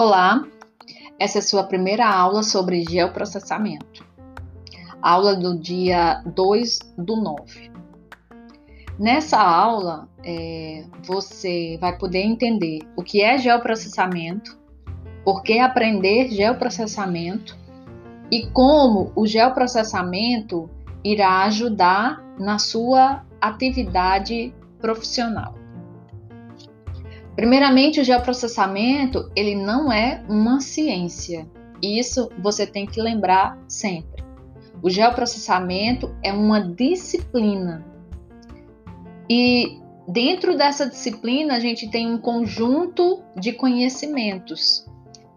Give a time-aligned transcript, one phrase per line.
[0.00, 0.46] Olá,
[1.18, 4.06] essa é a sua primeira aula sobre geoprocessamento.
[5.02, 7.72] Aula do dia 2 do 9.
[8.96, 14.56] Nessa aula, é, você vai poder entender o que é geoprocessamento,
[15.24, 17.58] por que aprender geoprocessamento
[18.30, 20.70] e como o geoprocessamento
[21.02, 25.56] irá ajudar na sua atividade profissional.
[27.38, 31.48] Primeiramente, o geoprocessamento, ele não é uma ciência.
[31.80, 34.24] Isso você tem que lembrar sempre.
[34.82, 37.86] O geoprocessamento é uma disciplina.
[39.30, 44.84] E dentro dessa disciplina, a gente tem um conjunto de conhecimentos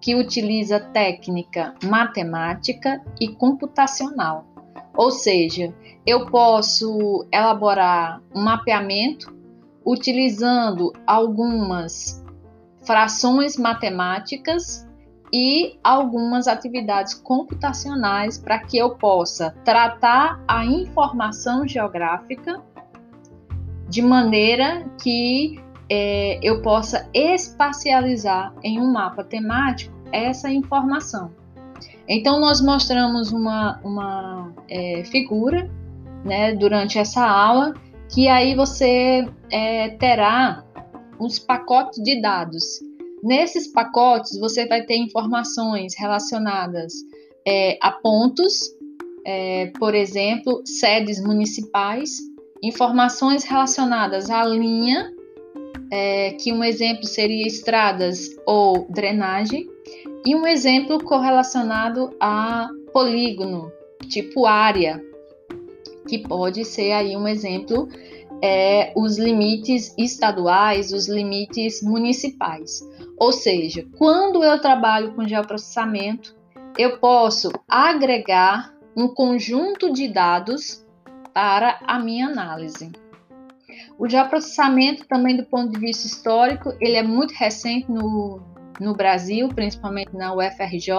[0.02, 4.48] que utiliza técnica matemática e computacional.
[4.98, 5.72] Ou seja,
[6.04, 9.40] eu posso elaborar um mapeamento
[9.86, 12.24] utilizando algumas
[12.86, 14.88] frações matemáticas
[15.34, 22.62] e algumas atividades computacionais para que eu possa tratar a informação geográfica
[23.88, 31.32] de maneira que é, eu possa espacializar em um mapa temático essa informação.
[32.08, 35.70] Então, nós mostramos uma, uma é, figura
[36.24, 37.74] né, durante essa aula
[38.12, 40.64] que aí você é, terá
[41.20, 42.64] uns pacotes de dados.
[43.24, 46.94] Nesses pacotes você vai ter informações relacionadas
[47.48, 48.70] é, a pontos,
[49.26, 52.18] é, por exemplo, sedes municipais,
[52.62, 55.12] informações relacionadas à linha,
[55.92, 59.70] é, que um exemplo seria estradas ou drenagem,
[60.26, 63.72] e um exemplo correlacionado a polígono,
[64.10, 65.02] tipo área,
[66.08, 67.88] que pode ser aí um exemplo
[68.42, 72.82] é, os limites estaduais, os limites municipais.
[73.20, 76.36] Ou seja, quando eu trabalho com geoprocessamento,
[76.78, 80.86] eu posso agregar um conjunto de dados
[81.34, 82.92] para a minha análise.
[83.98, 88.42] O geoprocessamento também do ponto de vista histórico, ele é muito recente no,
[88.80, 90.92] no Brasil, principalmente na UFRJ,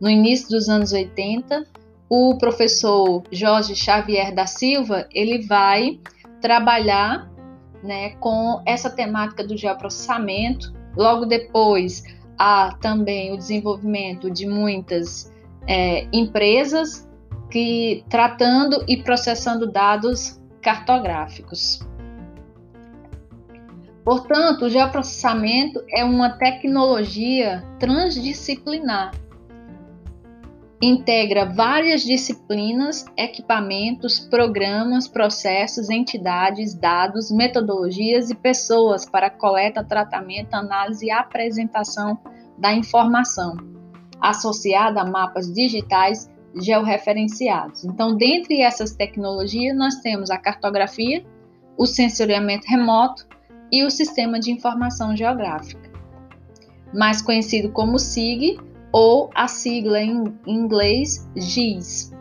[0.00, 1.66] no início dos anos 80,
[2.14, 5.98] o professor Jorge Xavier da Silva, ele vai
[6.42, 7.32] trabalhar
[7.82, 10.74] né, com essa temática do geoprocessamento.
[10.94, 12.02] Logo depois,
[12.38, 15.32] há também o desenvolvimento de muitas
[15.66, 17.08] é, empresas
[17.50, 21.80] que tratando e processando dados cartográficos.
[24.04, 29.12] Portanto, o geoprocessamento é uma tecnologia transdisciplinar
[30.82, 41.06] integra várias disciplinas, equipamentos, programas, processos, entidades, dados, metodologias e pessoas para coleta, tratamento, análise
[41.06, 42.18] e apresentação
[42.58, 43.56] da informação,
[44.20, 47.84] associada a mapas digitais georreferenciados.
[47.84, 51.24] Então, dentre essas tecnologias, nós temos a cartografia,
[51.78, 53.24] o sensoriamento remoto
[53.70, 55.90] e o sistema de informação geográfica,
[56.92, 58.58] mais conhecido como SIG
[58.92, 62.12] ou a sigla em inglês GIS.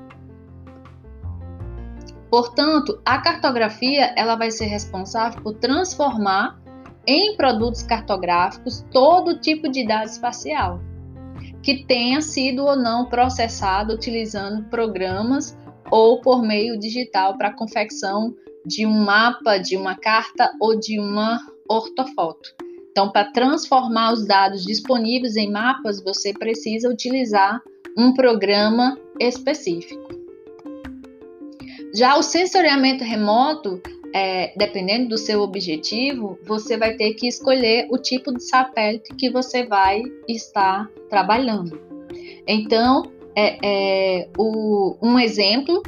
[2.29, 6.61] Portanto, a cartografia ela vai ser responsável por transformar
[7.05, 10.79] em produtos cartográficos todo tipo de dado espacial
[11.61, 15.57] que tenha sido ou não processado utilizando programas
[15.91, 18.33] ou por meio digital para confecção
[18.65, 21.39] de um mapa, de uma carta ou de uma
[21.69, 22.55] ortofoto.
[22.91, 27.62] Então, para transformar os dados disponíveis em mapas, você precisa utilizar
[27.97, 30.09] um programa específico.
[31.96, 33.81] Já o sensoriamento remoto,
[34.13, 39.29] é, dependendo do seu objetivo, você vai ter que escolher o tipo de satélite que
[39.29, 41.79] você vai estar trabalhando.
[42.46, 45.81] Então, é, é, o, um exemplo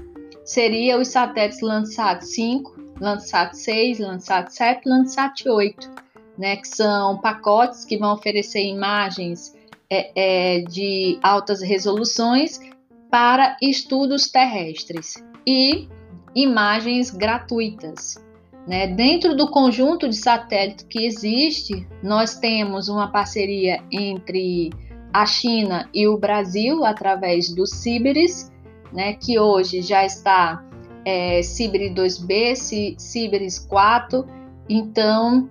[0.46, 6.04] seria os satélites Landsat 5, Landsat 6, Landsat 7, Landsat 8
[6.38, 9.56] né, que são pacotes que vão oferecer imagens
[9.90, 12.60] é, é, de altas resoluções
[13.10, 15.88] para estudos terrestres e
[16.34, 18.16] imagens gratuitas.
[18.68, 18.88] Né?
[18.88, 24.72] Dentro do conjunto de satélites que existe, nós temos uma parceria entre
[25.14, 28.52] a China e o Brasil através do Ciberis,
[28.92, 30.64] né, que hoje já está
[31.06, 34.26] é, Ciberis 2B, Ciberis 4.
[34.68, 35.50] Então,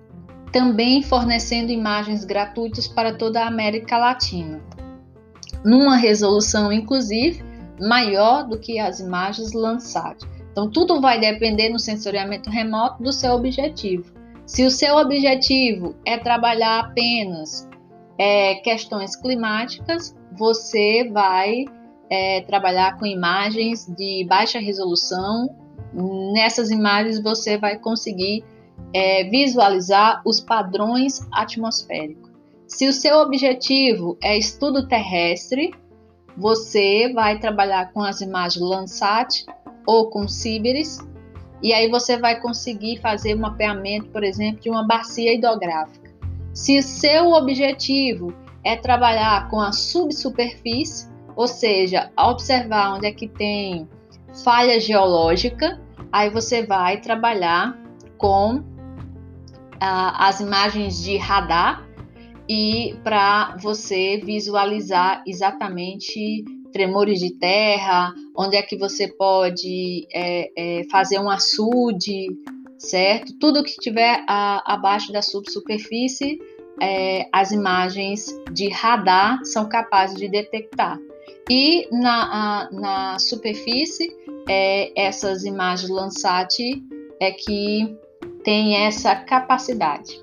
[0.53, 4.61] também fornecendo imagens gratuitas para toda a América Latina,
[5.65, 7.43] numa resolução, inclusive,
[7.81, 10.23] maior do que as imagens Landsat.
[10.51, 14.13] Então, tudo vai depender no sensoriamento remoto do seu objetivo.
[14.45, 17.67] Se o seu objetivo é trabalhar apenas
[18.19, 21.65] é, questões climáticas, você vai
[22.11, 25.49] é, trabalhar com imagens de baixa resolução.
[26.33, 28.43] Nessas imagens você vai conseguir
[28.93, 32.31] é, visualizar os padrões atmosféricos.
[32.67, 35.73] Se o seu objetivo é estudo terrestre,
[36.35, 39.45] você vai trabalhar com as imagens Landsat
[39.85, 40.97] ou com Siberis,
[41.61, 46.11] e aí você vai conseguir fazer um mapeamento, por exemplo, de uma bacia hidrográfica.
[46.53, 48.33] Se seu objetivo
[48.63, 53.87] é trabalhar com a subsuperfície, ou seja, observar onde é que tem
[54.43, 55.79] falha geológica,
[56.11, 57.77] aí você vai trabalhar
[58.17, 58.63] com
[59.83, 61.85] as imagens de radar
[62.47, 70.83] e para você visualizar exatamente tremores de terra, onde é que você pode é, é,
[70.89, 72.27] fazer um açude,
[72.77, 73.37] certo?
[73.39, 76.39] Tudo que tiver a, abaixo da subsuperfície,
[76.81, 80.97] é, as imagens de radar são capazes de detectar.
[81.49, 84.09] E na, a, na superfície,
[84.49, 86.59] é, essas imagens Landsat
[87.19, 87.95] é que
[88.43, 90.21] tem essa capacidade.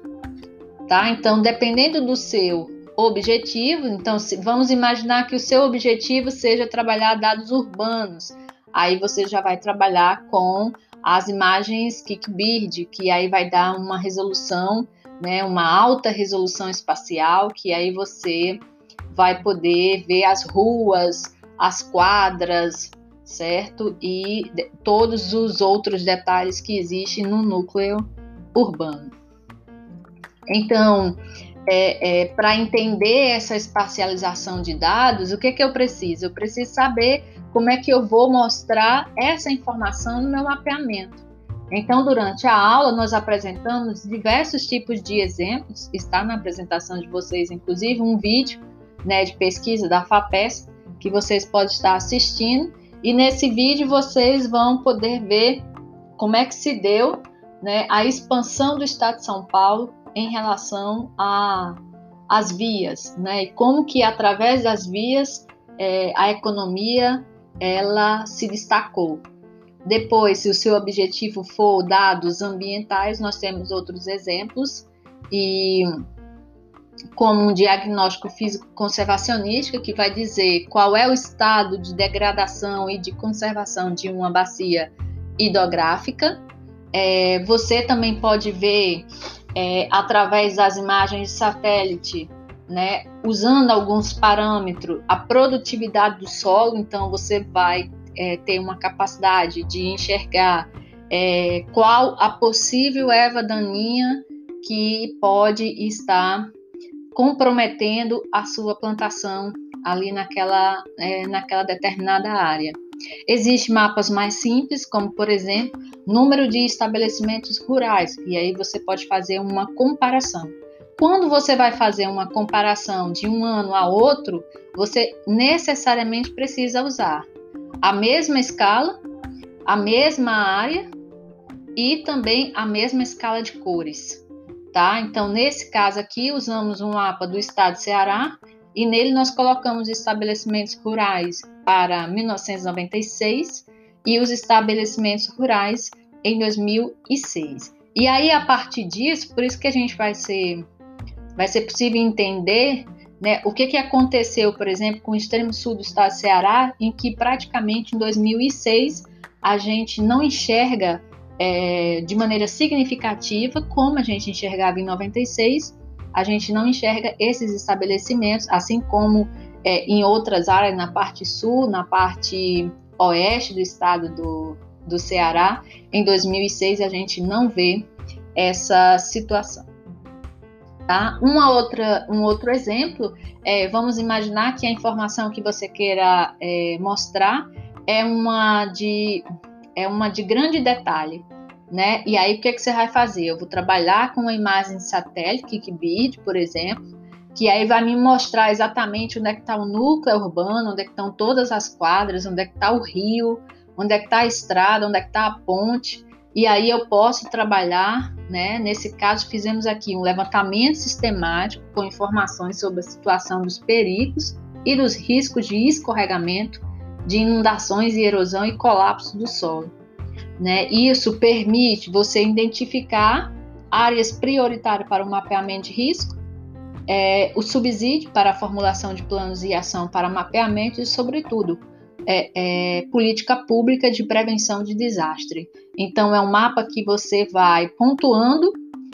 [0.89, 1.11] Tá?
[1.11, 7.15] Então, dependendo do seu objetivo, então se, vamos imaginar que o seu objetivo seja trabalhar
[7.15, 8.37] dados urbanos.
[8.73, 10.73] Aí você já vai trabalhar com
[11.03, 14.87] as imagens Kickbird, que aí vai dar uma resolução,
[15.21, 18.59] né, uma alta resolução espacial, que aí você
[19.13, 22.91] vai poder ver as ruas, as quadras,
[23.31, 23.97] certo?
[24.03, 24.51] E
[24.83, 27.99] todos os outros detalhes que existem no núcleo
[28.55, 29.11] urbano.
[30.49, 31.17] Então,
[31.67, 36.27] é, é, para entender essa espacialização de dados, o que, que eu preciso?
[36.27, 37.23] Eu preciso saber
[37.53, 41.31] como é que eu vou mostrar essa informação no meu mapeamento.
[41.71, 47.49] Então, durante a aula, nós apresentamos diversos tipos de exemplos, está na apresentação de vocês,
[47.49, 48.61] inclusive, um vídeo
[49.05, 50.69] né, de pesquisa da FAPES,
[50.99, 55.63] que vocês podem estar assistindo, e nesse vídeo vocês vão poder ver
[56.17, 57.23] como é que se deu
[57.63, 61.11] né, a expansão do Estado de São Paulo em relação
[62.29, 65.47] às vias, né, e como que através das vias
[65.79, 67.25] é, a economia
[67.59, 69.21] ela se destacou.
[69.87, 74.87] Depois, se o seu objetivo for dados ambientais, nós temos outros exemplos
[75.33, 75.85] e
[77.21, 82.97] como um diagnóstico físico conservacionista que vai dizer qual é o estado de degradação e
[82.97, 84.91] de conservação de uma bacia
[85.39, 86.41] hidrográfica.
[86.95, 89.05] É, você também pode ver
[89.55, 92.31] é, através das imagens de satélite,
[92.67, 96.79] né, usando alguns parâmetros, a produtividade do solo.
[96.79, 100.71] Então você vai é, ter uma capacidade de enxergar
[101.11, 104.25] é, qual a possível erva daninha
[104.67, 106.49] que pode estar
[107.15, 109.53] comprometendo a sua plantação
[109.85, 112.73] ali naquela, é, naquela determinada área.
[113.27, 119.07] Existem mapas mais simples, como por exemplo, número de estabelecimentos rurais, e aí você pode
[119.07, 120.49] fazer uma comparação.
[120.99, 124.45] Quando você vai fazer uma comparação de um ano a outro,
[124.77, 127.25] você necessariamente precisa usar
[127.81, 129.01] a mesma escala,
[129.65, 130.91] a mesma área
[131.75, 134.20] e também a mesma escala de cores
[134.73, 135.01] tá?
[135.01, 138.37] Então, nesse caso aqui, usamos um mapa do estado de Ceará
[138.75, 143.67] e nele nós colocamos estabelecimentos rurais para 1996
[144.07, 145.91] e os estabelecimentos rurais
[146.25, 147.75] em 2006.
[147.95, 150.65] E aí, a partir disso, por isso que a gente vai ser,
[151.37, 152.85] vai ser possível entender
[153.21, 156.73] né, o que, que aconteceu, por exemplo, com o extremo sul do estado de Ceará,
[156.81, 159.05] em que praticamente em 2006
[159.43, 161.03] a gente não enxerga
[161.41, 165.75] é, de maneira significativa, como a gente enxergava em 96,
[166.13, 169.27] a gente não enxerga esses estabelecimentos, assim como
[169.65, 175.63] é, em outras áreas, na parte sul, na parte oeste do estado do, do Ceará,
[175.91, 177.87] em 2006 a gente não vê
[178.37, 179.65] essa situação.
[180.87, 181.19] Tá?
[181.23, 186.77] Uma outra, um outro exemplo, é, vamos imaginar que a informação que você queira é,
[186.79, 187.49] mostrar
[187.87, 189.25] é uma de
[189.83, 191.25] é uma de grande detalhe,
[191.71, 192.03] né?
[192.07, 193.27] E aí o que, que você vai fazer?
[193.27, 196.99] Eu vou trabalhar com uma imagem de satélite, Kickbird, por exemplo,
[197.35, 200.85] que aí vai me mostrar exatamente onde é que está o núcleo urbano, onde é
[200.85, 203.41] que estão todas as quadras, onde é que está o rio,
[203.77, 206.05] onde é que está a estrada, onde é que está a ponte.
[206.35, 208.59] E aí eu posso trabalhar, né?
[208.59, 214.77] Nesse caso, fizemos aqui um levantamento sistemático com informações sobre a situação dos perigos e
[214.77, 216.61] dos riscos de escorregamento
[217.11, 219.69] de inundações e erosão e colapso do solo.
[220.39, 220.69] Né?
[220.69, 223.35] Isso permite você identificar
[223.69, 226.17] áreas prioritárias para o mapeamento de risco,
[226.89, 231.59] é, o subsídio para a formulação de planos e ação para mapeamento e, sobretudo,
[232.07, 232.31] é,
[232.79, 235.49] é, política pública de prevenção de desastre.
[235.77, 238.53] Então, é um mapa que você vai pontuando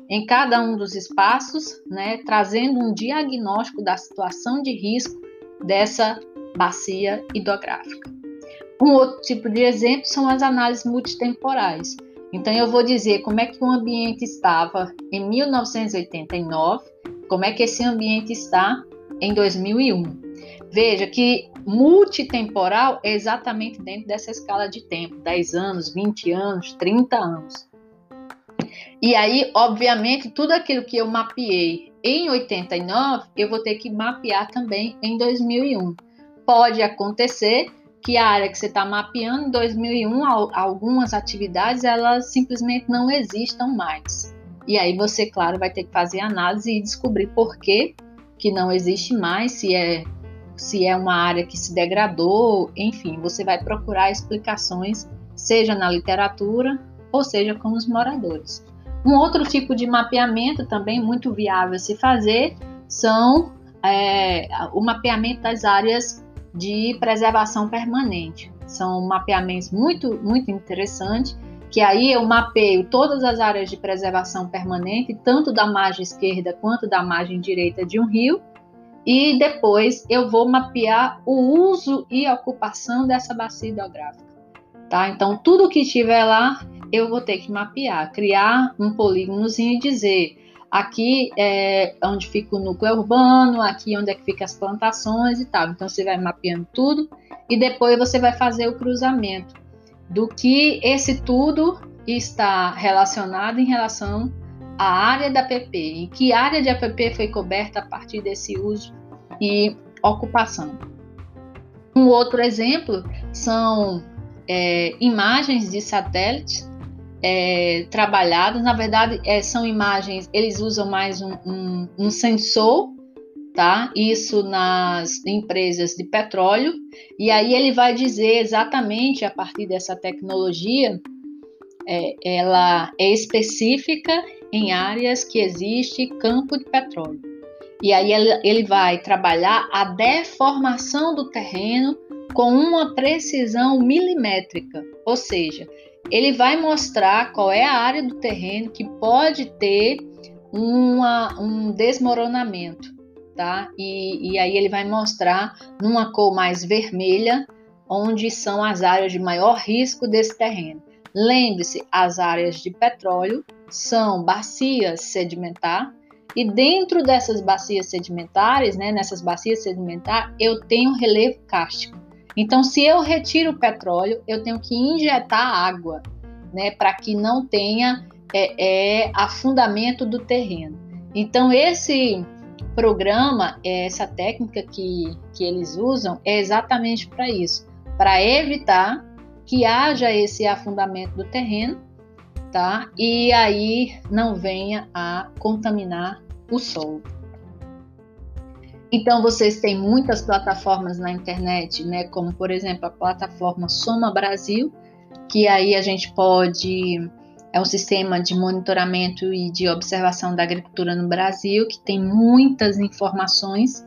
[0.08, 5.20] em cada um dos espaços, né, trazendo um diagnóstico da situação de risco
[5.64, 6.18] dessa
[6.56, 8.10] bacia hidrográfica.
[8.82, 11.96] Um outro tipo de exemplo são as análises multitemporais.
[12.32, 16.84] Então, eu vou dizer como é que o ambiente estava em 1989,
[17.28, 18.82] como é que esse ambiente está
[19.20, 20.02] em 2001.
[20.70, 27.16] Veja que multitemporal é exatamente dentro dessa escala de tempo, 10 anos, 20 anos, 30
[27.16, 27.68] anos.
[29.00, 34.50] E aí, obviamente, tudo aquilo que eu mapeei em 89, eu vou ter que mapear
[34.50, 35.94] também em 2001.
[36.46, 37.66] Pode acontecer
[38.00, 40.24] que a área que você está mapeando em 2001,
[40.54, 44.32] algumas atividades, elas simplesmente não existam mais.
[44.66, 47.96] E aí você, claro, vai ter que fazer análise e descobrir por que,
[48.38, 50.04] que não existe mais, se é,
[50.56, 56.78] se é uma área que se degradou, enfim, você vai procurar explicações, seja na literatura
[57.10, 58.64] ou seja com os moradores.
[59.04, 62.56] Um outro tipo de mapeamento também muito viável se fazer
[62.88, 63.52] são
[63.84, 66.24] é, o mapeamento das áreas
[66.56, 68.52] de preservação permanente.
[68.66, 71.38] São mapeamentos muito, muito interessantes,
[71.70, 76.88] que aí eu mapeio todas as áreas de preservação permanente, tanto da margem esquerda quanto
[76.88, 78.40] da margem direita de um rio,
[79.04, 84.26] e depois eu vou mapear o uso e ocupação dessa bacia hidrográfica.
[84.88, 85.08] Tá?
[85.08, 86.60] Então, tudo que estiver lá
[86.92, 92.58] eu vou ter que mapear, criar um polígonozinho e dizer aqui é onde fica o
[92.58, 95.70] núcleo urbano, aqui onde é que fica as plantações e tal.
[95.70, 97.08] Então você vai mapeando tudo
[97.48, 99.54] e depois você vai fazer o cruzamento
[100.08, 104.32] do que esse tudo está relacionado em relação
[104.78, 108.94] à área da PP, em que área de APP foi coberta a partir desse uso
[109.40, 110.78] e ocupação.
[111.94, 114.04] Um outro exemplo são
[114.48, 116.65] é, imagens de satélites
[117.22, 118.62] é, trabalhados.
[118.62, 122.90] Na verdade, é, são imagens, eles usam mais um, um, um, sensor,
[123.54, 123.92] tá?
[123.96, 126.74] Isso nas empresas de petróleo.
[127.18, 131.00] E aí ele vai dizer exatamente a partir dessa tecnologia,
[131.88, 137.20] é, ela é específica em áreas que existe campo de petróleo.
[137.82, 141.96] E aí ele, ele vai trabalhar a deformação do terreno
[142.34, 145.66] com uma precisão milimétrica, ou seja,
[146.10, 149.98] ele vai mostrar qual é a área do terreno que pode ter
[150.52, 152.88] uma, um desmoronamento,
[153.36, 153.68] tá?
[153.76, 157.46] E, e aí ele vai mostrar numa cor mais vermelha
[157.88, 160.82] onde são as áreas de maior risco desse terreno.
[161.14, 165.96] Lembre-se, as áreas de petróleo são bacias sedimentares
[166.34, 172.05] e dentro dessas bacias sedimentares, né, nessas bacias sedimentares, eu tenho relevo cástico.
[172.36, 176.02] Então, se eu retiro o petróleo, eu tenho que injetar água,
[176.52, 180.78] né, para que não tenha é, é, afundamento do terreno.
[181.14, 182.24] Então, esse
[182.74, 187.66] programa, essa técnica que, que eles usam, é exatamente para isso,
[187.96, 189.02] para evitar
[189.46, 191.80] que haja esse afundamento do terreno,
[192.52, 192.90] tá?
[192.98, 197.02] E aí não venha a contaminar o solo.
[198.92, 204.72] Então vocês têm muitas plataformas na internet, né, como por exemplo a plataforma Soma Brasil,
[205.28, 207.10] que aí a gente pode
[207.52, 212.78] é um sistema de monitoramento e de observação da agricultura no Brasil que tem muitas
[212.78, 213.84] informações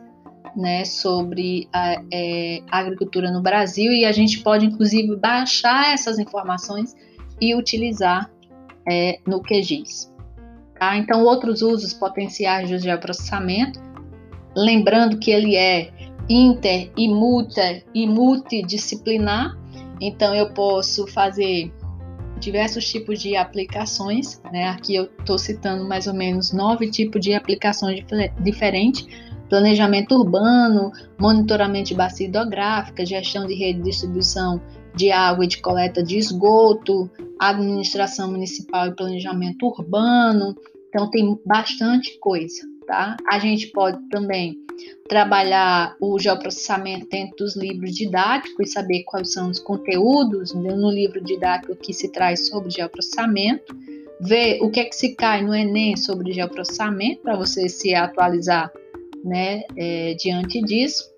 [0.56, 6.94] né, sobre a, é, agricultura no Brasil e a gente pode inclusive baixar essas informações
[7.40, 8.30] e utilizar
[8.88, 10.12] é, no QGIS.
[10.78, 10.96] Tá?
[10.96, 13.89] Então, outros usos potenciais do geoprocessamento
[14.54, 15.90] lembrando que ele é
[16.28, 19.58] inter e multi e multidisciplinar,
[20.00, 21.72] então eu posso fazer
[22.38, 24.68] diversos tipos de aplicações, né?
[24.68, 28.02] Aqui eu estou citando mais ou menos nove tipos de aplicações
[28.40, 29.06] diferentes:
[29.48, 34.60] planejamento urbano, monitoramento de bacia hidrográfica, gestão de rede de distribuição
[34.94, 40.56] de água e de coleta de esgoto, administração municipal e planejamento urbano.
[40.88, 43.16] Então tem bastante coisa tá?
[43.28, 44.56] A gente pode também
[45.08, 51.22] trabalhar o geoprocessamento dentro dos livros didáticos e saber quais são os conteúdos no livro
[51.22, 53.76] didático que se traz sobre geoprocessamento,
[54.20, 58.70] ver o que é que se cai no Enem sobre geoprocessamento para você se atualizar,
[59.24, 61.10] né, é, diante disso.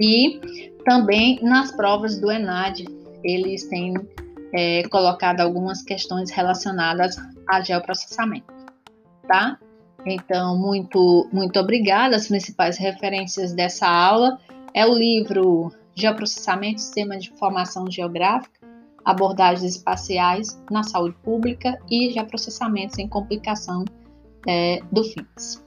[0.00, 0.40] E
[0.84, 2.84] também nas provas do ENAD,
[3.22, 3.94] eles têm
[4.52, 7.16] é, colocado algumas questões relacionadas
[7.48, 8.52] a geoprocessamento,
[9.26, 9.58] tá?
[10.06, 12.16] Então, muito, muito obrigada.
[12.16, 14.38] As principais referências dessa aula
[14.74, 18.60] é o livro Geoprocessamento Sistema de Informação Geográfica,
[19.04, 23.84] Abordagens Espaciais na Saúde Pública e Geoprocessamentos em Complicação
[24.46, 25.63] é, do FINS.